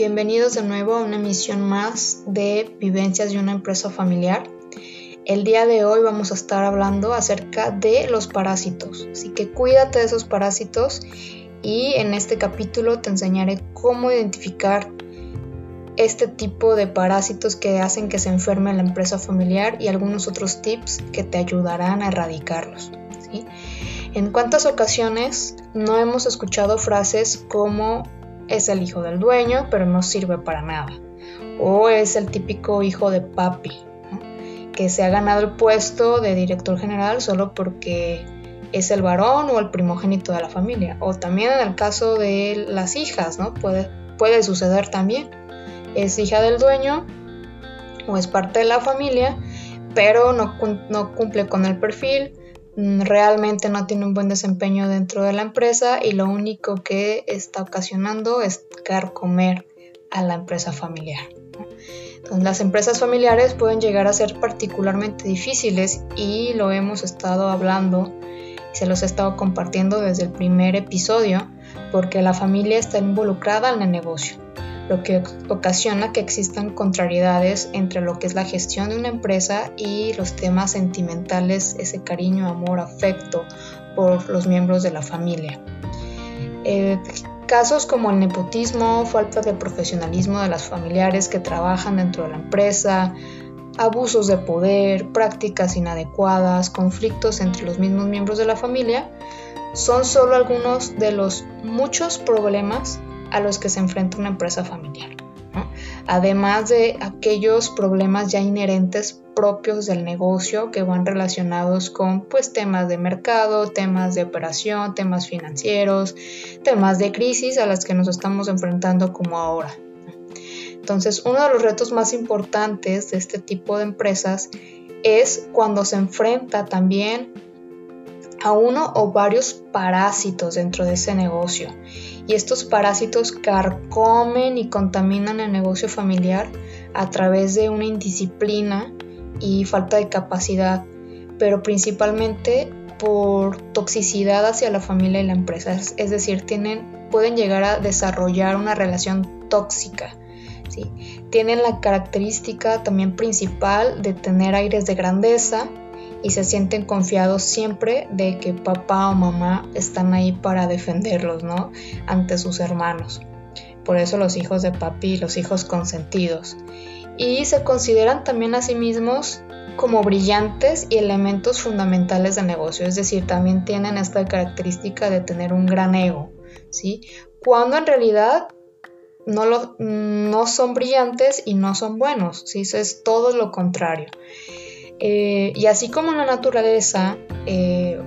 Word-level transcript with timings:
Bienvenidos 0.00 0.54
de 0.54 0.62
nuevo 0.62 0.94
a 0.94 1.02
una 1.02 1.16
emisión 1.16 1.60
más 1.60 2.22
de 2.26 2.74
Vivencias 2.80 3.32
de 3.32 3.38
una 3.38 3.52
empresa 3.52 3.90
familiar. 3.90 4.44
El 5.26 5.44
día 5.44 5.66
de 5.66 5.84
hoy 5.84 6.00
vamos 6.02 6.30
a 6.30 6.36
estar 6.36 6.64
hablando 6.64 7.12
acerca 7.12 7.70
de 7.70 8.08
los 8.08 8.26
parásitos, 8.26 9.06
así 9.12 9.28
que 9.28 9.50
cuídate 9.50 9.98
de 9.98 10.06
esos 10.06 10.24
parásitos 10.24 11.02
y 11.60 11.92
en 11.96 12.14
este 12.14 12.38
capítulo 12.38 13.00
te 13.00 13.10
enseñaré 13.10 13.62
cómo 13.74 14.10
identificar 14.10 14.90
este 15.98 16.28
tipo 16.28 16.76
de 16.76 16.86
parásitos 16.86 17.54
que 17.54 17.80
hacen 17.80 18.08
que 18.08 18.18
se 18.18 18.30
enferme 18.30 18.72
la 18.72 18.80
empresa 18.80 19.18
familiar 19.18 19.76
y 19.82 19.88
algunos 19.88 20.28
otros 20.28 20.62
tips 20.62 21.02
que 21.12 21.24
te 21.24 21.36
ayudarán 21.36 22.00
a 22.00 22.08
erradicarlos. 22.08 22.90
En 24.14 24.32
cuántas 24.32 24.64
ocasiones 24.64 25.56
no 25.74 25.98
hemos 25.98 26.24
escuchado 26.24 26.78
frases 26.78 27.44
como 27.50 28.04
es 28.50 28.68
el 28.68 28.82
hijo 28.82 29.00
del 29.00 29.18
dueño, 29.18 29.68
pero 29.70 29.86
no 29.86 30.02
sirve 30.02 30.36
para 30.36 30.60
nada. 30.60 30.92
O 31.58 31.88
es 31.88 32.16
el 32.16 32.30
típico 32.30 32.82
hijo 32.82 33.10
de 33.10 33.22
papi, 33.22 33.72
que 34.72 34.88
se 34.88 35.04
ha 35.04 35.08
ganado 35.08 35.40
el 35.40 35.50
puesto 35.52 36.20
de 36.20 36.34
director 36.34 36.78
general 36.78 37.22
solo 37.22 37.54
porque 37.54 38.26
es 38.72 38.90
el 38.90 39.02
varón 39.02 39.48
o 39.50 39.58
el 39.58 39.70
primogénito 39.70 40.32
de 40.32 40.40
la 40.40 40.48
familia. 40.48 40.96
O 41.00 41.14
también 41.14 41.52
en 41.52 41.68
el 41.68 41.74
caso 41.74 42.16
de 42.16 42.66
las 42.68 42.96
hijas, 42.96 43.38
¿no? 43.38 43.54
Puede, 43.54 43.88
puede 44.18 44.42
suceder 44.42 44.88
también. 44.88 45.30
Es 45.94 46.18
hija 46.18 46.40
del 46.40 46.58
dueño 46.58 47.06
o 48.06 48.16
es 48.16 48.26
parte 48.26 48.60
de 48.60 48.64
la 48.64 48.80
familia, 48.80 49.36
pero 49.94 50.32
no, 50.32 50.56
no 50.88 51.14
cumple 51.14 51.46
con 51.46 51.64
el 51.66 51.78
perfil, 51.78 52.32
realmente 53.00 53.68
no 53.68 53.86
tiene 53.86 54.06
un 54.06 54.14
buen 54.14 54.28
desempeño 54.28 54.88
dentro 54.88 55.22
de 55.22 55.32
la 55.32 55.42
empresa 55.42 56.00
y 56.02 56.12
lo 56.12 56.26
único 56.26 56.76
que 56.76 57.24
está 57.26 57.62
ocasionando 57.62 58.42
es 58.42 58.64
comer 59.12 59.66
a 60.10 60.22
la 60.22 60.34
empresa 60.34 60.72
familiar. 60.72 61.20
Las 62.38 62.60
empresas 62.60 62.98
familiares 62.98 63.54
pueden 63.54 63.80
llegar 63.80 64.06
a 64.06 64.12
ser 64.12 64.38
particularmente 64.40 65.28
difíciles 65.28 66.02
y 66.16 66.52
lo 66.54 66.72
hemos 66.72 67.02
estado 67.02 67.48
hablando 67.48 68.12
y 68.22 68.56
se 68.72 68.86
los 68.86 69.02
he 69.02 69.06
estado 69.06 69.36
compartiendo 69.36 70.00
desde 70.00 70.24
el 70.24 70.32
primer 70.32 70.76
episodio 70.76 71.48
porque 71.92 72.22
la 72.22 72.34
familia 72.34 72.78
está 72.78 72.98
involucrada 72.98 73.72
en 73.72 73.82
el 73.82 73.90
negocio 73.90 74.49
lo 74.90 75.04
que 75.04 75.22
ocasiona 75.48 76.12
que 76.12 76.18
existan 76.18 76.70
contrariedades 76.70 77.70
entre 77.72 78.00
lo 78.00 78.18
que 78.18 78.26
es 78.26 78.34
la 78.34 78.44
gestión 78.44 78.88
de 78.88 78.98
una 78.98 79.06
empresa 79.06 79.70
y 79.76 80.14
los 80.14 80.34
temas 80.34 80.72
sentimentales, 80.72 81.76
ese 81.78 82.02
cariño, 82.02 82.48
amor, 82.48 82.80
afecto 82.80 83.44
por 83.94 84.28
los 84.28 84.48
miembros 84.48 84.82
de 84.82 84.90
la 84.90 85.00
familia. 85.00 85.60
Eh, 86.64 86.98
casos 87.46 87.86
como 87.86 88.10
el 88.10 88.18
nepotismo, 88.18 89.06
falta 89.06 89.42
de 89.42 89.54
profesionalismo 89.54 90.40
de 90.40 90.48
las 90.48 90.64
familiares 90.64 91.28
que 91.28 91.38
trabajan 91.38 91.98
dentro 91.98 92.24
de 92.24 92.30
la 92.30 92.36
empresa, 92.36 93.14
abusos 93.78 94.26
de 94.26 94.38
poder, 94.38 95.12
prácticas 95.12 95.76
inadecuadas, 95.76 96.68
conflictos 96.68 97.40
entre 97.40 97.62
los 97.62 97.78
mismos 97.78 98.06
miembros 98.06 98.38
de 98.38 98.44
la 98.44 98.56
familia, 98.56 99.08
son 99.72 100.04
solo 100.04 100.34
algunos 100.34 100.98
de 100.98 101.12
los 101.12 101.44
muchos 101.62 102.18
problemas 102.18 102.98
a 103.30 103.40
los 103.40 103.58
que 103.58 103.68
se 103.68 103.80
enfrenta 103.80 104.18
una 104.18 104.28
empresa 104.28 104.64
familiar. 104.64 105.10
Además 106.06 106.68
de 106.68 106.96
aquellos 107.00 107.70
problemas 107.70 108.30
ya 108.30 108.40
inherentes 108.40 109.20
propios 109.34 109.86
del 109.86 110.04
negocio 110.04 110.70
que 110.70 110.82
van 110.82 111.06
relacionados 111.06 111.90
con 111.90 112.22
pues 112.22 112.52
temas 112.52 112.88
de 112.88 112.98
mercado, 112.98 113.68
temas 113.68 114.14
de 114.14 114.24
operación, 114.24 114.94
temas 114.94 115.28
financieros, 115.28 116.14
temas 116.62 116.98
de 116.98 117.12
crisis 117.12 117.58
a 117.58 117.66
las 117.66 117.84
que 117.84 117.94
nos 117.94 118.08
estamos 118.08 118.48
enfrentando 118.48 119.12
como 119.12 119.38
ahora. 119.38 119.74
Entonces, 120.74 121.22
uno 121.24 121.42
de 121.42 121.50
los 121.50 121.62
retos 121.62 121.92
más 121.92 122.12
importantes 122.12 123.10
de 123.10 123.18
este 123.18 123.38
tipo 123.38 123.76
de 123.76 123.84
empresas 123.84 124.50
es 125.02 125.48
cuando 125.52 125.84
se 125.84 125.96
enfrenta 125.96 126.64
también 126.64 127.32
a 128.42 128.52
uno 128.52 128.92
o 128.94 129.12
varios 129.12 129.54
parásitos 129.54 130.54
dentro 130.54 130.84
de 130.84 130.94
ese 130.94 131.14
negocio 131.14 131.68
y 132.26 132.34
estos 132.34 132.64
parásitos 132.64 133.32
carcomen 133.32 134.56
y 134.56 134.68
contaminan 134.68 135.40
el 135.40 135.52
negocio 135.52 135.88
familiar 135.88 136.48
a 136.94 137.10
través 137.10 137.54
de 137.54 137.68
una 137.68 137.84
indisciplina 137.84 138.92
y 139.40 139.64
falta 139.64 139.96
de 139.96 140.08
capacidad, 140.08 140.84
pero 141.38 141.62
principalmente 141.62 142.72
por 142.98 143.56
toxicidad 143.72 144.46
hacia 144.46 144.70
la 144.70 144.80
familia 144.80 145.20
y 145.20 145.26
la 145.26 145.32
empresa, 145.32 145.72
es 145.72 146.10
decir, 146.10 146.42
tienen, 146.42 147.08
pueden 147.10 147.36
llegar 147.36 147.64
a 147.64 147.78
desarrollar 147.78 148.56
una 148.56 148.74
relación 148.74 149.48
tóxica. 149.48 150.14
Tienen 151.30 151.62
la 151.62 151.80
característica 151.80 152.82
también 152.82 153.16
principal 153.16 154.02
de 154.02 154.14
tener 154.14 154.54
aires 154.54 154.86
de 154.86 154.94
grandeza, 154.94 155.68
y 156.22 156.30
se 156.30 156.44
sienten 156.44 156.84
confiados 156.84 157.42
siempre 157.42 158.08
de 158.10 158.38
que 158.38 158.52
papá 158.52 159.08
o 159.08 159.14
mamá 159.14 159.68
están 159.74 160.12
ahí 160.14 160.32
para 160.32 160.66
defenderlos, 160.66 161.42
¿no? 161.42 161.72
Ante 162.06 162.38
sus 162.38 162.60
hermanos. 162.60 163.20
Por 163.84 163.96
eso 163.96 164.18
los 164.18 164.36
hijos 164.36 164.62
de 164.62 164.72
papi, 164.72 165.16
los 165.16 165.36
hijos 165.36 165.64
consentidos. 165.64 166.56
Y 167.16 167.44
se 167.44 167.64
consideran 167.64 168.24
también 168.24 168.54
a 168.54 168.62
sí 168.62 168.74
mismos 168.74 169.42
como 169.76 170.02
brillantes 170.02 170.86
y 170.90 170.98
elementos 170.98 171.60
fundamentales 171.60 172.36
del 172.36 172.46
negocio, 172.46 172.86
es 172.86 172.96
decir, 172.96 173.26
también 173.26 173.64
tienen 173.64 173.96
esta 173.96 174.24
característica 174.26 175.08
de 175.08 175.20
tener 175.20 175.52
un 175.52 175.64
gran 175.64 175.94
ego, 175.94 176.30
¿sí? 176.70 177.02
Cuando 177.42 177.78
en 177.78 177.86
realidad 177.86 178.48
no, 179.26 179.46
lo, 179.46 179.76
no 179.78 180.46
son 180.46 180.74
brillantes 180.74 181.42
y 181.46 181.54
no 181.54 181.74
son 181.74 181.98
buenos, 181.98 182.42
¿sí? 182.46 182.62
Eso 182.62 182.76
es 182.76 183.02
todo 183.02 183.34
lo 183.34 183.52
contrario. 183.52 184.08
Eh, 185.00 185.52
y 185.56 185.66
así 185.66 185.90
como 185.90 186.12
en 186.12 186.18
la 186.18 186.26
naturaleza, 186.26 187.16
eh, 187.46 187.98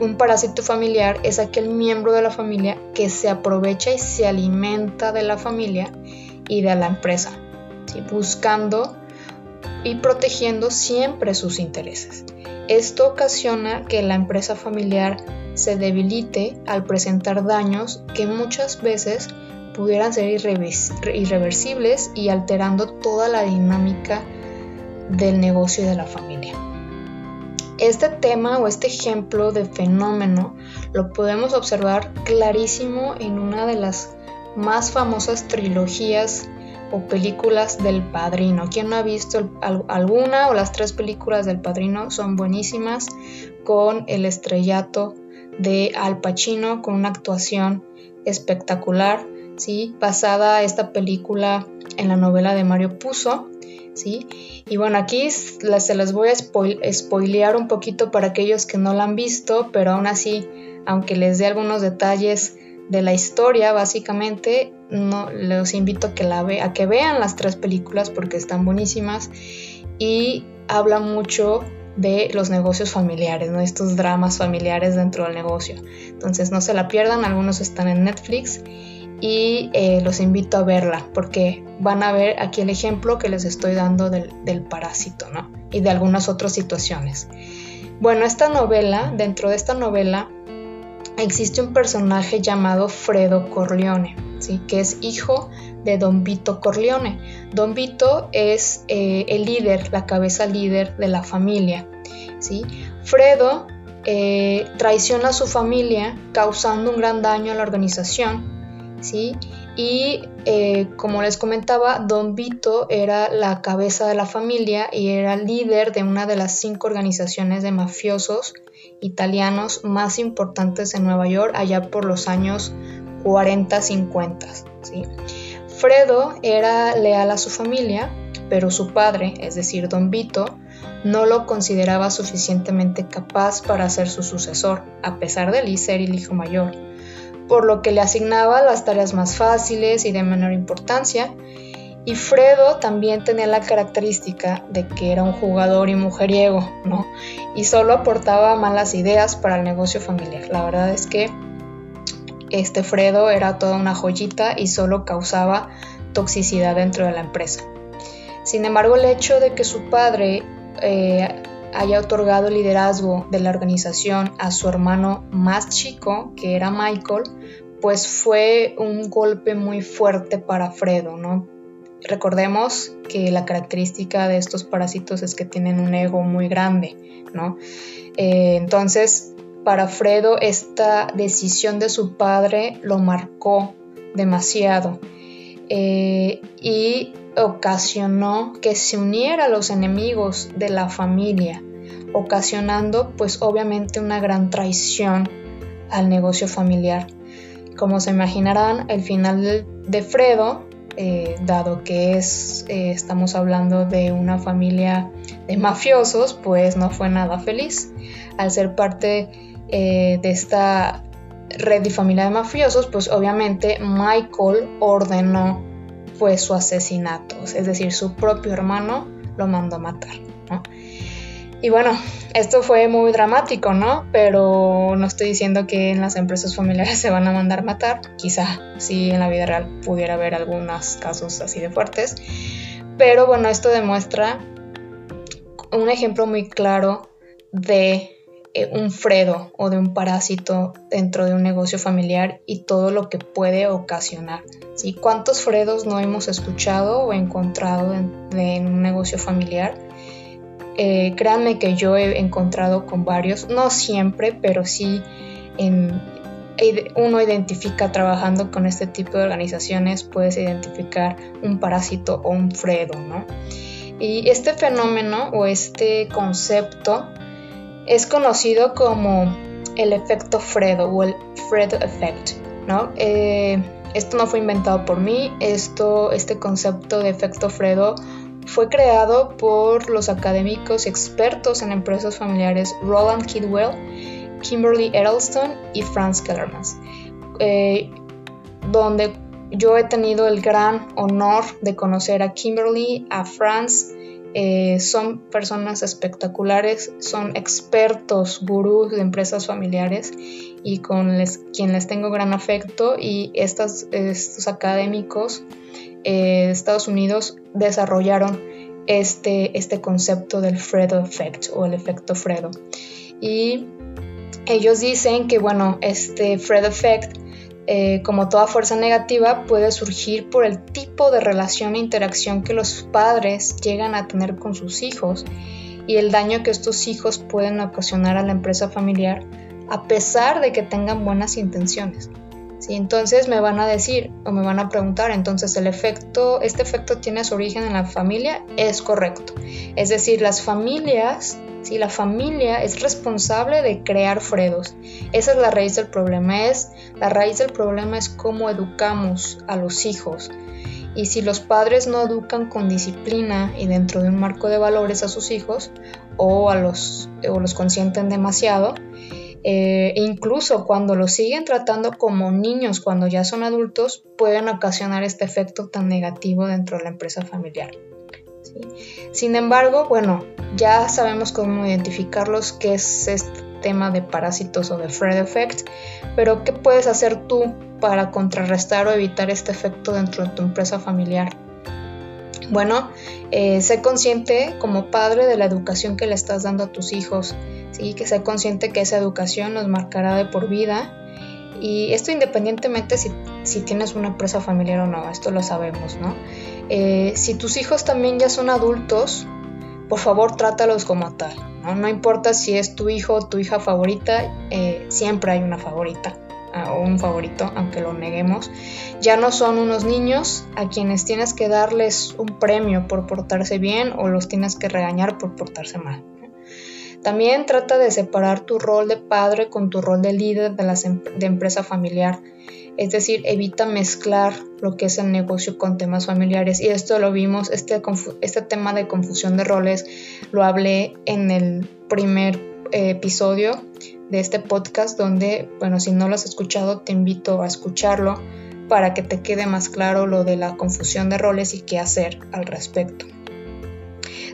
un 0.00 0.16
parásito 0.16 0.62
familiar 0.62 1.18
es 1.22 1.38
aquel 1.38 1.68
miembro 1.68 2.12
de 2.12 2.22
la 2.22 2.30
familia 2.30 2.78
que 2.94 3.10
se 3.10 3.28
aprovecha 3.28 3.92
y 3.92 3.98
se 3.98 4.26
alimenta 4.26 5.12
de 5.12 5.22
la 5.22 5.36
familia 5.36 5.90
y 6.48 6.62
de 6.62 6.74
la 6.76 6.86
empresa, 6.86 7.32
buscando 8.10 8.96
y 9.84 9.96
protegiendo 9.96 10.70
siempre 10.70 11.34
sus 11.34 11.58
intereses. 11.58 12.24
Esto 12.68 13.06
ocasiona 13.08 13.84
que 13.84 14.02
la 14.02 14.14
empresa 14.14 14.54
familiar 14.54 15.16
se 15.54 15.76
debilite 15.76 16.56
al 16.66 16.84
presentar 16.84 17.44
daños 17.44 18.02
que 18.14 18.26
muchas 18.26 18.82
veces 18.82 19.28
pudieran 19.74 20.12
ser 20.12 20.28
irreversibles 21.14 22.10
y 22.14 22.28
alterando 22.28 22.88
toda 22.88 23.28
la 23.28 23.42
dinámica 23.42 24.22
del 25.10 25.40
negocio 25.40 25.84
y 25.84 25.86
de 25.86 25.94
la 25.94 26.06
familia. 26.06 26.54
Este 27.78 28.08
tema 28.08 28.58
o 28.58 28.66
este 28.66 28.86
ejemplo 28.86 29.52
de 29.52 29.66
fenómeno 29.66 30.56
lo 30.92 31.12
podemos 31.12 31.52
observar 31.52 32.12
clarísimo 32.24 33.14
en 33.20 33.38
una 33.38 33.66
de 33.66 33.74
las 33.74 34.16
más 34.56 34.92
famosas 34.92 35.46
trilogías 35.46 36.48
o 36.90 37.00
películas 37.00 37.82
del 37.82 38.02
Padrino. 38.02 38.70
Quien 38.70 38.88
no 38.88 38.96
ha 38.96 39.02
visto 39.02 39.50
alguna 39.88 40.48
o 40.48 40.54
las 40.54 40.72
tres 40.72 40.92
películas 40.92 41.44
del 41.44 41.60
Padrino 41.60 42.10
son 42.10 42.36
buenísimas 42.36 43.08
con 43.64 44.04
el 44.08 44.24
estrellato 44.24 45.14
de 45.58 45.92
Al 45.96 46.20
Pacino 46.20 46.80
con 46.80 46.94
una 46.94 47.08
actuación 47.08 47.84
espectacular, 48.24 49.26
¿sí? 49.56 49.94
basada 50.00 50.62
esta 50.62 50.92
película 50.92 51.66
en 51.98 52.08
la 52.08 52.16
novela 52.16 52.54
de 52.54 52.64
Mario 52.64 52.98
Puzo 52.98 53.48
Y 54.04 54.76
bueno, 54.76 54.98
aquí 54.98 55.30
se 55.30 55.94
las 55.94 56.12
voy 56.12 56.28
a 56.28 56.92
spoilear 56.92 57.56
un 57.56 57.68
poquito 57.68 58.10
para 58.10 58.28
aquellos 58.28 58.66
que 58.66 58.78
no 58.78 58.94
la 58.94 59.04
han 59.04 59.16
visto, 59.16 59.70
pero 59.72 59.92
aún 59.92 60.06
así, 60.06 60.46
aunque 60.86 61.16
les 61.16 61.38
dé 61.38 61.46
algunos 61.46 61.80
detalles 61.80 62.56
de 62.88 63.02
la 63.02 63.12
historia, 63.12 63.72
básicamente, 63.72 64.72
no, 64.90 65.30
los 65.32 65.74
invito 65.74 66.08
a 66.08 66.14
que, 66.14 66.24
a 66.24 66.72
que 66.72 66.86
vean 66.86 67.20
las 67.20 67.36
tres 67.36 67.56
películas 67.56 68.10
porque 68.10 68.36
están 68.36 68.64
buenísimas 68.64 69.30
y 69.98 70.44
hablan 70.68 71.12
mucho 71.12 71.64
de 71.96 72.30
los 72.34 72.50
negocios 72.50 72.90
familiares, 72.90 73.50
¿no? 73.50 73.60
estos 73.60 73.96
dramas 73.96 74.36
familiares 74.36 74.94
dentro 74.94 75.24
del 75.24 75.34
negocio. 75.34 75.76
Entonces 76.08 76.50
no 76.50 76.60
se 76.60 76.74
la 76.74 76.88
pierdan, 76.88 77.24
algunos 77.24 77.60
están 77.60 77.88
en 77.88 78.04
Netflix 78.04 78.60
y 79.20 79.70
eh, 79.72 80.00
los 80.02 80.20
invito 80.20 80.58
a 80.58 80.62
verla 80.62 81.06
porque 81.14 81.64
van 81.80 82.02
a 82.02 82.12
ver 82.12 82.40
aquí 82.40 82.60
el 82.60 82.70
ejemplo 82.70 83.18
que 83.18 83.28
les 83.28 83.44
estoy 83.44 83.74
dando 83.74 84.10
del, 84.10 84.62
parásito 84.62 85.26
¿no? 85.32 85.50
y 85.70 85.80
de 85.80 85.90
algunas 85.90 86.28
otras 86.28 86.52
situaciones. 86.52 87.28
Bueno, 88.00 88.24
esta 88.26 88.48
novela, 88.48 89.12
dentro 89.16 89.48
de 89.48 89.56
esta 89.56 89.72
novela, 89.72 90.28
existe 91.18 91.62
un 91.62 91.72
personaje 91.72 92.40
llamado 92.42 92.88
Fredo 92.88 93.48
Corleone, 93.48 94.16
¿sí? 94.38 94.60
que 94.68 94.80
es 94.80 94.98
hijo 95.00 95.48
de 95.84 95.96
Don 95.96 96.22
Vito 96.22 96.60
Corleone. 96.60 97.18
Don 97.54 97.72
Vito 97.72 98.28
es 98.32 98.84
eh, 98.88 99.24
el 99.28 99.46
líder, 99.46 99.92
la 99.92 100.04
cabeza 100.04 100.46
líder 100.46 100.96
de 100.98 101.08
la 101.08 101.22
familia. 101.22 101.88
¿sí? 102.38 102.64
Fredo 103.02 103.66
eh, 104.04 104.66
traiciona 104.76 105.30
a 105.30 105.32
su 105.32 105.46
familia 105.46 106.18
causando 106.32 106.90
un 106.90 106.98
gran 106.98 107.22
daño 107.22 107.52
a 107.52 107.54
la 107.54 107.62
organización 107.62 108.55
¿sí? 109.00 109.36
Y 109.76 110.22
eh, 110.44 110.88
como 110.96 111.22
les 111.22 111.36
comentaba, 111.36 111.98
Don 111.98 112.34
Vito 112.34 112.86
era 112.88 113.30
la 113.30 113.62
cabeza 113.62 114.06
de 114.06 114.14
la 114.14 114.26
familia 114.26 114.88
y 114.92 115.08
era 115.08 115.36
líder 115.36 115.92
de 115.92 116.02
una 116.02 116.26
de 116.26 116.36
las 116.36 116.58
cinco 116.58 116.86
organizaciones 116.86 117.62
de 117.62 117.72
mafiosos 117.72 118.54
italianos 119.00 119.82
más 119.84 120.18
importantes 120.18 120.94
en 120.94 121.04
Nueva 121.04 121.28
York 121.28 121.52
allá 121.54 121.90
por 121.90 122.04
los 122.04 122.28
años 122.28 122.72
40-50. 123.24 124.64
¿sí? 124.82 125.02
Fredo 125.68 126.34
era 126.42 126.96
leal 126.96 127.30
a 127.30 127.38
su 127.38 127.50
familia, 127.50 128.10
pero 128.48 128.70
su 128.70 128.92
padre, 128.92 129.34
es 129.40 129.54
decir, 129.54 129.88
Don 129.88 130.10
Vito, 130.10 130.58
no 131.04 131.26
lo 131.26 131.46
consideraba 131.46 132.10
suficientemente 132.10 133.06
capaz 133.06 133.62
para 133.62 133.88
ser 133.90 134.08
su 134.08 134.22
sucesor, 134.22 134.82
a 135.02 135.18
pesar 135.18 135.52
de 135.52 135.76
ser 135.76 136.00
el 136.00 136.14
hijo 136.14 136.34
mayor 136.34 136.72
por 137.48 137.64
lo 137.64 137.82
que 137.82 137.92
le 137.92 138.00
asignaba 138.00 138.62
las 138.62 138.84
tareas 138.84 139.14
más 139.14 139.36
fáciles 139.36 140.04
y 140.04 140.12
de 140.12 140.22
menor 140.22 140.52
importancia. 140.52 141.32
Y 142.04 142.14
Fredo 142.14 142.76
también 142.76 143.24
tenía 143.24 143.48
la 143.48 143.60
característica 143.60 144.64
de 144.68 144.86
que 144.86 145.10
era 145.10 145.24
un 145.24 145.32
jugador 145.32 145.88
y 145.88 145.96
mujeriego, 145.96 146.68
¿no? 146.84 147.04
Y 147.56 147.64
solo 147.64 147.94
aportaba 147.94 148.54
malas 148.54 148.94
ideas 148.94 149.34
para 149.34 149.56
el 149.56 149.64
negocio 149.64 150.00
familiar. 150.00 150.48
La 150.50 150.64
verdad 150.64 150.90
es 150.90 151.06
que 151.06 151.30
este 152.50 152.84
Fredo 152.84 153.28
era 153.30 153.58
toda 153.58 153.76
una 153.76 153.94
joyita 153.94 154.54
y 154.56 154.68
solo 154.68 155.04
causaba 155.04 155.68
toxicidad 156.12 156.76
dentro 156.76 157.06
de 157.06 157.12
la 157.12 157.20
empresa. 157.20 157.64
Sin 158.44 158.64
embargo, 158.64 158.94
el 158.94 159.04
hecho 159.04 159.40
de 159.40 159.54
que 159.54 159.64
su 159.64 159.90
padre 159.90 160.44
eh, 160.80 161.42
haya 161.74 162.00
otorgado 162.00 162.50
liderazgo 162.50 163.26
de 163.30 163.40
la 163.40 163.50
organización 163.50 164.32
a 164.38 164.50
su 164.50 164.68
hermano 164.68 165.24
más 165.30 165.68
chico, 165.68 166.32
que 166.36 166.56
era 166.56 166.70
Michael, 166.70 167.24
pues 167.80 168.08
fue 168.08 168.74
un 168.78 169.10
golpe 169.10 169.54
muy 169.54 169.82
fuerte 169.82 170.38
para 170.38 170.70
Fredo, 170.70 171.16
¿no? 171.16 171.46
Recordemos 172.02 172.92
que 173.08 173.30
la 173.30 173.44
característica 173.44 174.28
de 174.28 174.36
estos 174.36 174.64
parásitos 174.64 175.22
es 175.22 175.34
que 175.34 175.44
tienen 175.44 175.80
un 175.80 175.94
ego 175.94 176.22
muy 176.22 176.48
grande, 176.48 177.24
¿no? 177.32 177.58
Eh, 178.16 178.56
entonces, 178.56 179.34
para 179.64 179.88
Fredo 179.88 180.38
esta 180.40 181.08
decisión 181.14 181.78
de 181.78 181.88
su 181.88 182.16
padre 182.16 182.78
lo 182.82 182.98
marcó 182.98 183.74
demasiado 184.14 185.00
eh, 185.68 186.40
y 186.60 187.12
ocasionó 187.36 188.54
que 188.60 188.74
se 188.74 188.98
uniera 188.98 189.44
a 189.44 189.48
los 189.48 189.70
enemigos 189.70 190.50
de 190.56 190.68
la 190.70 190.88
familia, 190.88 191.62
ocasionando 192.12 193.12
pues 193.16 193.42
obviamente 193.42 194.00
una 194.00 194.20
gran 194.20 194.50
traición 194.50 195.28
al 195.90 196.08
negocio 196.08 196.48
familiar. 196.48 197.06
Como 197.76 198.00
se 198.00 198.10
imaginarán, 198.10 198.88
el 198.88 199.02
final 199.02 199.66
de 199.86 200.02
Fredo, 200.02 200.64
eh, 200.96 201.36
dado 201.42 201.84
que 201.84 202.16
es, 202.16 202.64
eh, 202.68 202.90
estamos 202.90 203.34
hablando 203.34 203.84
de 203.84 204.12
una 204.12 204.38
familia 204.38 205.10
de 205.46 205.58
mafiosos, 205.58 206.32
pues 206.32 206.76
no 206.78 206.88
fue 206.90 207.10
nada 207.10 207.38
feliz. 207.38 207.92
Al 208.38 208.50
ser 208.50 208.74
parte 208.74 209.28
eh, 209.68 210.18
de 210.22 210.30
esta 210.30 211.04
red 211.50 211.84
y 211.84 211.90
familia 211.90 212.24
de 212.24 212.30
mafiosos, 212.30 212.86
pues 212.86 213.08
obviamente 213.08 213.78
Michael 213.78 214.68
ordenó 214.80 215.75
pues 216.18 216.42
su 216.42 216.54
asesinato, 216.54 217.36
es 217.42 217.66
decir, 217.66 217.92
su 217.92 218.14
propio 218.14 218.52
hermano 218.52 219.06
lo 219.36 219.46
mandó 219.46 219.76
a 219.76 219.78
matar. 219.78 220.14
Y 221.62 221.70
bueno, 221.70 221.98
esto 222.34 222.62
fue 222.62 222.86
muy 222.86 223.12
dramático, 223.12 223.72
¿no? 223.72 224.06
Pero 224.12 224.94
no 224.96 225.06
estoy 225.06 225.28
diciendo 225.28 225.66
que 225.66 225.90
en 225.90 226.00
las 226.00 226.16
empresas 226.16 226.54
familiares 226.54 226.98
se 227.00 227.10
van 227.10 227.26
a 227.26 227.32
mandar 227.32 227.64
matar. 227.64 228.00
Quizá 228.16 228.60
sí 228.78 229.10
en 229.10 229.20
la 229.20 229.28
vida 229.28 229.46
real 229.46 229.80
pudiera 229.84 230.14
haber 230.14 230.34
algunos 230.34 230.96
casos 230.98 231.40
así 231.40 231.60
de 231.60 231.70
fuertes. 231.70 232.16
Pero 232.98 233.26
bueno, 233.26 233.48
esto 233.48 233.68
demuestra 233.68 234.38
un 235.72 235.88
ejemplo 235.88 236.26
muy 236.26 236.48
claro 236.48 237.10
de 237.52 238.15
un 238.72 238.90
fredo 238.90 239.52
o 239.56 239.70
de 239.70 239.78
un 239.78 239.94
parásito 239.94 240.74
dentro 240.90 241.26
de 241.26 241.34
un 241.34 241.42
negocio 241.42 241.78
familiar 241.78 242.40
y 242.46 242.60
todo 242.60 242.90
lo 242.90 243.08
que 243.08 243.18
puede 243.18 243.66
ocasionar. 243.68 244.42
¿sí? 244.74 244.94
¿Cuántos 244.94 245.42
fredos 245.42 245.86
no 245.86 246.00
hemos 246.00 246.28
escuchado 246.28 247.02
o 247.02 247.12
encontrado 247.12 247.94
en 247.94 248.66
un 248.66 248.82
negocio 248.82 249.18
familiar? 249.18 249.74
Eh, 250.78 251.14
créanme 251.16 251.58
que 251.58 251.74
yo 251.74 251.96
he 251.96 252.18
encontrado 252.18 252.84
con 252.84 253.04
varios, 253.04 253.48
no 253.48 253.70
siempre, 253.70 254.38
pero 254.40 254.66
sí 254.66 255.02
uno 255.58 257.22
identifica 257.22 257.92
trabajando 257.92 258.50
con 258.50 258.66
este 258.66 258.86
tipo 258.86 259.16
de 259.16 259.24
organizaciones, 259.24 260.04
puedes 260.04 260.36
identificar 260.36 261.16
un 261.42 261.60
parásito 261.60 262.20
o 262.22 262.30
un 262.30 262.50
fredo, 262.50 262.98
¿no? 262.98 263.24
Y 263.98 264.28
este 264.28 264.52
fenómeno 264.52 265.30
o 265.30 265.46
este 265.46 266.08
concepto 266.08 267.08
es 267.86 268.06
conocido 268.06 268.74
como 268.74 269.36
el 269.76 269.92
efecto 269.92 270.40
Fredo 270.40 270.88
o 270.88 271.02
el 271.02 271.14
Fredo 271.48 271.76
Effect, 271.76 272.32
¿no? 272.66 272.90
Eh, 272.96 273.62
esto 273.94 274.16
no 274.16 274.26
fue 274.26 274.40
inventado 274.40 274.84
por 274.84 274.98
mí, 274.98 275.32
esto, 275.40 276.12
este 276.12 276.38
concepto 276.38 277.00
de 277.00 277.10
efecto 277.10 277.48
Fredo 277.48 277.94
fue 278.46 278.68
creado 278.68 279.36
por 279.36 279.90
los 279.90 280.08
académicos 280.08 280.86
expertos 280.86 281.62
en 281.62 281.72
empresas 281.72 282.16
familiares 282.16 282.74
Roland 282.82 283.26
Kidwell, 283.26 284.38
Kimberly 284.40 284.90
Edelstone 284.92 285.56
y 285.74 285.82
Franz 285.82 286.22
Kellerman, 286.22 286.62
eh, 287.38 287.90
donde 288.70 289.12
yo 289.50 289.76
he 289.76 289.84
tenido 289.84 290.26
el 290.26 290.40
gran 290.40 290.88
honor 290.96 291.44
de 291.62 291.76
conocer 291.76 292.22
a 292.22 292.32
Kimberly, 292.32 293.06
a 293.10 293.24
Franz, 293.24 293.92
eh, 294.34 294.80
son 294.80 295.18
personas 295.18 295.82
espectaculares, 295.82 296.92
son 296.98 297.36
expertos, 297.36 298.40
gurús 298.44 298.90
de 298.90 299.00
empresas 299.00 299.46
familiares 299.46 300.12
y 300.62 300.78
con 300.78 301.16
les, 301.18 301.38
quien 301.54 301.72
les 301.72 301.86
tengo 301.86 302.10
gran 302.10 302.34
afecto 302.34 302.96
y 302.98 303.30
estos 303.34 303.86
académicos 304.46 305.42
eh, 306.04 306.46
de 306.46 306.50
Estados 306.50 306.88
Unidos 306.88 307.36
desarrollaron 307.54 308.40
este, 308.86 309.56
este 309.58 309.80
concepto 309.80 310.40
del 310.40 310.58
Fredo 310.58 311.00
Effect 311.00 311.48
o 311.54 311.66
el 311.66 311.74
efecto 311.74 312.14
Fredo. 312.14 312.50
Y 313.20 313.66
ellos 314.46 314.80
dicen 314.80 315.26
que, 315.26 315.38
bueno, 315.38 315.78
este 315.80 316.38
Fredo 316.38 316.68
Effect, 316.68 317.18
eh, 317.66 318.02
como 318.02 318.28
toda 318.28 318.46
fuerza 318.46 318.76
negativa, 318.76 319.44
puede 319.44 319.72
surgir 319.72 320.30
por 320.30 320.44
el 320.44 320.64
tipo 320.64 321.10
de 321.10 321.20
relación 321.20 321.74
e 321.74 321.78
interacción 321.78 322.42
que 322.42 322.54
los 322.54 322.88
padres 322.92 323.56
llegan 323.56 323.94
a 323.94 324.06
tener 324.06 324.36
con 324.36 324.54
sus 324.54 324.82
hijos 324.82 325.24
y 325.86 325.96
el 325.96 326.10
daño 326.10 326.42
que 326.42 326.50
estos 326.50 326.86
hijos 326.88 327.18
pueden 327.18 327.60
ocasionar 327.60 328.16
a 328.16 328.22
la 328.22 328.32
empresa 328.32 328.68
familiar 328.68 329.24
a 329.68 329.84
pesar 329.84 330.40
de 330.40 330.52
que 330.52 330.62
tengan 330.62 331.04
buenas 331.04 331.36
intenciones. 331.36 332.10
¿sí? 332.58 332.74
Entonces 332.74 333.28
me 333.28 333.40
van 333.40 333.58
a 333.60 333.66
decir 333.66 334.12
o 334.24 334.32
me 334.32 334.42
van 334.42 334.58
a 334.58 334.68
preguntar, 334.68 335.10
entonces 335.10 335.56
el 335.56 335.66
efecto, 335.66 336.40
este 336.40 336.62
efecto 336.62 336.98
tiene 336.98 337.24
su 337.24 337.34
origen 337.34 337.64
en 337.64 337.72
la 337.72 337.84
familia, 337.84 338.44
es 338.56 338.82
correcto. 338.82 339.34
Es 339.76 339.88
decir, 339.88 340.22
las 340.22 340.42
familias, 340.42 341.38
¿sí? 341.66 341.78
la 341.78 341.88
familia 341.88 342.62
es 342.62 342.80
responsable 342.80 343.62
de 343.62 343.82
crear 343.82 344.20
fredos. 344.20 344.74
Esa 345.12 345.32
es 345.32 345.38
la 345.38 345.50
raíz 345.50 345.76
del 345.76 345.88
problema, 345.88 346.46
es 346.46 346.70
la 346.96 347.08
raíz 347.08 347.38
del 347.38 347.52
problema 347.52 347.98
es 347.98 348.08
cómo 348.08 348.50
educamos 348.50 349.38
a 349.46 349.56
los 349.56 349.84
hijos. 349.86 350.30
Y 350.94 351.06
si 351.06 351.20
los 351.20 351.40
padres 351.40 351.86
no 351.86 352.00
educan 352.02 352.48
con 352.48 352.68
disciplina 352.68 353.52
y 353.58 353.66
dentro 353.66 354.02
de 354.02 354.08
un 354.08 354.18
marco 354.18 354.48
de 354.48 354.56
valores 354.56 355.02
a 355.02 355.08
sus 355.08 355.30
hijos, 355.30 355.70
o, 356.16 356.54
los, 356.54 357.10
o 357.28 357.38
los 357.38 357.52
consienten 357.52 358.08
demasiado, 358.08 358.74
eh, 359.44 359.92
incluso 359.96 360.64
cuando 360.64 360.94
los 360.94 361.12
siguen 361.12 361.44
tratando 361.44 361.92
como 361.92 362.32
niños 362.32 362.80
cuando 362.80 363.06
ya 363.06 363.24
son 363.24 363.42
adultos, 363.42 364.04
pueden 364.16 364.48
ocasionar 364.48 365.04
este 365.04 365.24
efecto 365.24 365.68
tan 365.68 365.88
negativo 365.88 366.46
dentro 366.46 366.78
de 366.78 366.84
la 366.84 366.90
empresa 366.90 367.22
familiar. 367.22 367.70
Sin 369.12 369.36
embargo, 369.36 369.86
bueno, 369.88 370.24
ya 370.56 370.88
sabemos 370.88 371.32
cómo 371.32 371.66
identificarlos, 371.66 372.52
qué 372.52 372.74
es 372.74 373.08
este 373.08 373.42
tema 373.62 373.90
de 373.90 374.02
parásitos 374.02 374.70
o 374.70 374.78
de 374.78 374.88
Fred 374.88 375.18
Effect, 375.18 375.68
pero 376.14 376.44
¿qué 376.44 376.52
puedes 376.52 376.86
hacer 376.86 377.26
tú 377.26 377.54
para 377.80 378.10
contrarrestar 378.10 378.86
o 378.86 378.92
evitar 378.92 379.30
este 379.30 379.52
efecto 379.52 379.92
dentro 379.92 380.24
de 380.24 380.30
tu 380.30 380.42
empresa 380.42 380.78
familiar? 380.78 381.36
Bueno, 382.50 382.90
eh, 383.32 383.60
sé 383.60 383.82
consciente 383.82 384.54
como 384.60 384.90
padre 384.90 385.26
de 385.26 385.36
la 385.36 385.46
educación 385.46 385.96
que 385.96 386.06
le 386.06 386.14
estás 386.14 386.44
dando 386.44 386.64
a 386.64 386.66
tus 386.68 386.92
hijos 386.92 387.34
que 387.94 388.06
sea 388.06 388.22
consciente 388.22 388.70
que 388.70 388.80
esa 388.80 388.96
educación 388.96 389.54
nos 389.54 389.68
marcará 389.68 390.16
de 390.16 390.26
por 390.26 390.48
vida. 390.48 390.92
Y 391.60 391.92
esto 391.94 392.10
independientemente 392.10 392.98
si, 392.98 393.10
si 393.44 393.60
tienes 393.60 393.94
una 393.94 394.08
empresa 394.08 394.40
familiar 394.40 394.80
o 394.80 394.86
no, 394.86 395.08
esto 395.10 395.30
lo 395.30 395.42
sabemos, 395.42 395.96
¿no? 395.96 396.14
Eh, 396.68 397.12
si 397.16 397.34
tus 397.34 397.56
hijos 397.56 397.84
también 397.84 398.18
ya 398.18 398.28
son 398.28 398.50
adultos, 398.50 399.26
por 399.88 399.98
favor 399.98 400.36
trátalos 400.36 400.84
como 400.84 401.12
tal, 401.12 401.34
¿no? 401.62 401.88
Importa 401.88 402.34
si 402.34 402.56
es 402.56 402.74
tu 402.74 402.88
hijo 402.88 403.14
o 403.14 403.28
tu 403.28 403.38
hija 403.38 403.60
favorita, 403.60 404.32
eh, 404.50 404.86
siempre 404.88 405.32
hay 405.32 405.42
una 405.42 405.58
favorita. 405.58 406.16
o 406.70 406.80
un 406.80 406.98
favorito, 406.98 407.52
aunque 407.54 407.82
lo 407.82 407.92
neguemos. 407.92 408.50
Ya 409.02 409.18
no 409.18 409.30
son 409.30 409.58
unos 409.58 409.84
niños 409.84 410.46
a 410.56 410.70
quienes 410.70 411.04
tienes 411.04 411.34
que 411.34 411.48
darles 411.48 412.14
un 412.16 412.38
premio 412.38 412.88
por 412.88 413.06
portarse 413.06 413.58
bien 413.58 413.92
o 413.98 414.08
los 414.08 414.26
tienes 414.28 414.56
que 414.56 414.70
regañar 414.70 415.18
por 415.18 415.36
portarse 415.36 415.76
mal. 415.76 416.02
También 417.06 417.46
trata 417.46 417.78
de 417.78 417.92
separar 417.92 418.40
tu 418.40 418.58
rol 418.58 418.88
de 418.88 418.96
padre 418.96 419.48
con 419.48 419.70
tu 419.70 419.80
rol 419.80 420.02
de 420.02 420.12
líder 420.12 420.56
de, 420.56 420.64
la 420.64 420.74
de 420.74 421.26
empresa 421.26 421.62
familiar. 421.62 422.18
Es 422.78 422.90
decir, 422.90 423.22
evita 423.26 423.64
mezclar 423.64 424.32
lo 424.60 424.76
que 424.76 424.86
es 424.86 424.98
el 424.98 425.12
negocio 425.12 425.56
con 425.56 425.78
temas 425.78 426.06
familiares. 426.06 426.60
Y 426.60 426.66
esto 426.66 426.98
lo 426.98 427.12
vimos, 427.12 427.48
este, 427.52 427.80
este 428.22 428.42
tema 428.42 428.72
de 428.72 428.88
confusión 428.88 429.36
de 429.36 429.44
roles, 429.44 429.86
lo 430.32 430.42
hablé 430.42 430.96
en 431.04 431.30
el 431.30 431.68
primer 431.88 432.40
eh, 432.72 432.90
episodio 432.90 433.52
de 434.10 434.18
este 434.18 434.40
podcast, 434.40 434.98
donde, 434.98 435.48
bueno, 435.60 435.78
si 435.78 435.92
no 435.92 436.08
lo 436.08 436.16
has 436.16 436.24
escuchado, 436.24 436.80
te 436.80 436.90
invito 436.90 437.40
a 437.40 437.46
escucharlo 437.46 438.20
para 438.68 438.94
que 438.94 439.02
te 439.02 439.20
quede 439.20 439.46
más 439.46 439.68
claro 439.68 440.08
lo 440.08 440.24
de 440.24 440.34
la 440.34 440.56
confusión 440.56 441.08
de 441.08 441.18
roles 441.18 441.54
y 441.54 441.60
qué 441.60 441.78
hacer 441.78 442.18
al 442.32 442.46
respecto. 442.46 443.06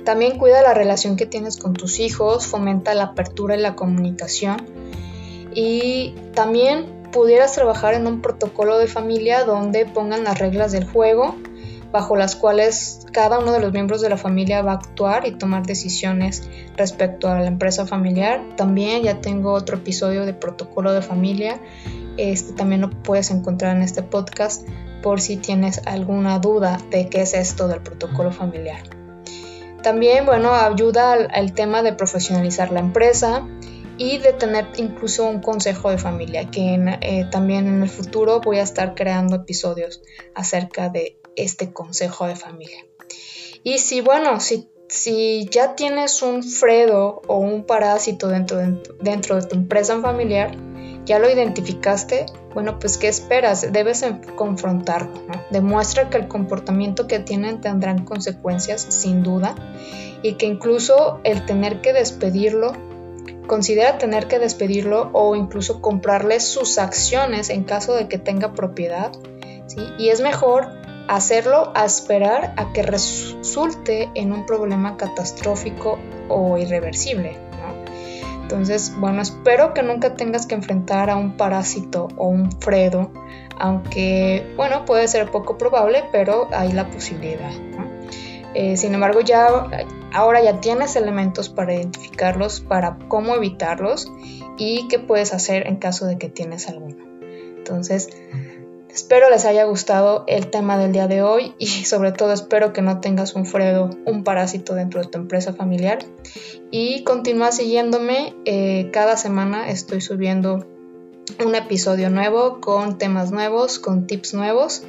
También 0.05 0.39
cuida 0.39 0.63
la 0.63 0.75
relación 0.75 1.17
que 1.17 1.27
tienes 1.27 1.57
con 1.57 1.75
tus 1.75 2.01
hijos, 2.01 2.47
fomenta 2.47 2.95
la 2.95 3.05
apertura 3.05 3.57
y 3.57 3.61
la 3.61 3.77
comunicación. 3.77 4.67
Y 5.55 6.15
también 6.35 6.87
pudieras 7.13 7.53
trabajar 7.53 7.95
en 7.95 8.07
un 8.07 8.23
protocolo 8.23 8.79
de 8.79 8.87
familia 8.87 9.45
donde 9.45 9.85
pongan 9.87 10.25
las 10.25 10.39
reglas 10.39 10.73
del 10.73 10.87
juego 10.87 11.37
bajo 11.93 12.17
las 12.17 12.35
cuales 12.35 13.07
cada 13.13 13.39
uno 13.39 13.53
de 13.53 13.61
los 13.61 13.73
miembros 13.73 14.01
de 14.01 14.09
la 14.09 14.17
familia 14.17 14.63
va 14.63 14.73
a 14.73 14.77
actuar 14.77 15.27
y 15.27 15.33
tomar 15.33 15.65
decisiones 15.65 16.49
respecto 16.77 17.29
a 17.29 17.39
la 17.39 17.47
empresa 17.47 17.87
familiar. 17.87 18.43
También 18.57 19.03
ya 19.03 19.21
tengo 19.21 19.53
otro 19.53 19.77
episodio 19.77 20.25
de 20.25 20.33
protocolo 20.33 20.93
de 20.95 21.03
familia. 21.03 21.61
Este 22.17 22.55
también 22.55 22.81
lo 22.81 22.91
puedes 22.91 23.31
encontrar 23.31 23.77
en 23.77 23.83
este 23.83 24.03
podcast 24.03 24.67
por 25.03 25.21
si 25.21 25.37
tienes 25.37 25.87
alguna 25.87 26.39
duda 26.39 26.79
de 26.91 27.09
qué 27.09 27.23
es 27.23 27.35
esto 27.35 27.69
del 27.69 27.83
protocolo 27.83 28.33
familiar. 28.33 29.02
También, 29.83 30.27
bueno, 30.27 30.55
ayuda 30.55 31.13
al, 31.13 31.55
tema 31.55 31.83
de 31.83 31.93
profesionalizar 31.93 32.71
la 32.71 32.81
empresa 32.81 33.47
y 33.99 34.19
de 34.19 34.33
tener 34.33 34.69
incluso 34.77 35.29
un 35.29 35.41
consejo 35.41 35.91
de 35.91 35.99
familia, 35.99 36.51
que 36.51 36.75
eh, 37.01 37.27
también 37.31 37.67
en 37.67 37.83
el 37.83 37.89
futuro 37.89 38.41
voy 38.41 38.59
a 38.59 38.63
estar 38.63 38.95
creando 38.95 39.37
episodios 39.37 40.03
acerca 40.35 40.89
de 40.89 41.19
este 41.37 41.73
consejo 41.73 42.27
de 42.27 42.37
familia. 42.37 42.87
Y 43.65 43.79
si, 43.79 44.01
bueno, 44.01 44.41
si, 44.41 44.69
si 44.89 45.47
ya 45.51 45.75
tienes 45.75 46.23
un 46.23 46.43
fredo 46.43 47.23
o 47.27 47.39
un 47.39 47.65
parásito 47.65 48.29
dentro 48.29 48.59
dentro 49.01 49.37
de 49.37 49.47
tu 49.47 49.57
empresa 49.57 50.01
familiar, 50.01 50.57
¿Ya 51.05 51.19
lo 51.19 51.29
identificaste? 51.29 52.27
Bueno, 52.55 52.79
pues 52.79 52.97
¿qué 52.97 53.09
esperas? 53.09 53.73
Debes 53.73 54.05
confrontarlo. 54.37 55.13
Demuestra 55.51 56.11
que 56.11 56.19
el 56.19 56.29
comportamiento 56.29 57.07
que 57.07 57.19
tienen 57.19 57.61
tendrán 57.61 58.05
consecuencias, 58.05 58.83
sin 58.83 59.23
duda, 59.23 59.57
y 60.23 60.35
que 60.35 60.47
incluso 60.47 61.21
el 61.25 61.45
tener 61.45 61.81
que 61.81 61.93
despedirlo, 61.93 62.73
considera 63.49 63.99
tener 63.99 64.29
que 64.29 64.39
despedirlo 64.39 65.11
o 65.13 65.35
incluso 65.35 65.81
comprarle 65.81 66.39
sus 66.39 66.79
acciones 66.79 67.51
en 67.51 67.65
caso 67.65 67.95
de 67.95 68.07
que 68.07 68.19
tenga 68.19 68.53
propiedad. 68.53 69.13
Y 69.99 70.11
es 70.11 70.21
mejor 70.21 70.69
hacerlo 71.09 71.73
a 71.75 71.85
esperar 71.85 72.55
a 72.57 72.73
que 72.73 72.83
resulte 72.83 74.11
en 74.15 74.33
un 74.33 74.47
problema 74.47 74.97
catastrófico 74.97 75.99
o 76.29 76.59
irreversible. 76.59 77.37
Entonces, 78.53 78.93
bueno, 78.99 79.23
espero 79.23 79.73
que 79.73 79.83
nunca 79.83 80.15
tengas 80.15 80.45
que 80.45 80.55
enfrentar 80.55 81.09
a 81.09 81.17
un 81.17 81.39
parásito 81.39 82.09
o 82.17 82.29
un 82.29 82.53
fredo, 82.53 83.11
aunque, 83.59 84.47
bueno, 84.59 84.85
puede 84.85 85.09
ser 85.09 85.31
poco 85.31 85.57
probable, 85.57 86.05
pero 86.13 86.49
hay 86.53 86.71
la 86.73 86.91
posibilidad. 86.91 87.51
Eh, 88.53 88.77
sin 88.77 88.93
embargo, 88.93 89.23
ya 89.23 89.49
ahora 90.13 90.43
ya 90.43 90.61
tienes 90.61 90.97
elementos 90.97 91.49
para 91.49 91.73
identificarlos, 91.73 92.61
para 92.61 92.99
cómo 93.09 93.35
evitarlos 93.35 94.13
y 94.59 94.87
qué 94.89 94.99
puedes 94.99 95.33
hacer 95.33 95.67
en 95.67 95.77
caso 95.77 96.05
de 96.05 96.19
que 96.19 96.29
tienes 96.29 96.69
alguno. 96.69 97.07
Entonces, 97.57 98.11
Espero 98.93 99.31
les 99.31 99.47
haya 99.47 99.65
gustado 99.65 100.25
el 100.27 100.49
tema 100.49 100.77
del 100.77 100.93
día 100.93 101.09
de 101.09 101.23
hoy 101.23 101.55
y 101.59 101.67
sobre 101.67 102.13
todo 102.13 102.33
espero 102.33 102.75
que 102.75 102.83
no 102.83 103.01
tengas 103.01 103.35
un 103.35 103.47
fredo, 103.47 103.89
un 104.05 104.23
parásito 104.23 104.75
dentro 104.75 105.01
de 105.01 105.09
tu 105.09 105.19
empresa 105.19 105.55
familiar. 105.55 106.01
Y 106.71 107.03
continúa 107.03 107.53
siguiéndome. 107.53 108.35
Eh, 108.45 108.91
cada 108.93 109.17
semana 109.17 109.71
estoy 109.71 110.03
subiendo 110.03 110.67
un 111.45 111.55
episodio 111.55 112.11
nuevo 112.11 112.61
con 112.61 112.99
temas 112.99 113.31
nuevos, 113.33 113.79
con 113.79 114.07
tips 114.07 114.35
nuevos. 114.35 114.83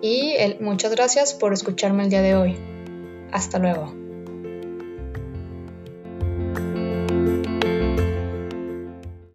Y 0.00 0.34
muchas 0.60 0.92
gracias 0.92 1.34
por 1.34 1.52
escucharme 1.52 2.04
el 2.04 2.10
día 2.10 2.22
de 2.22 2.34
hoy. 2.36 2.56
Hasta 3.30 3.58
luego. 3.58 4.09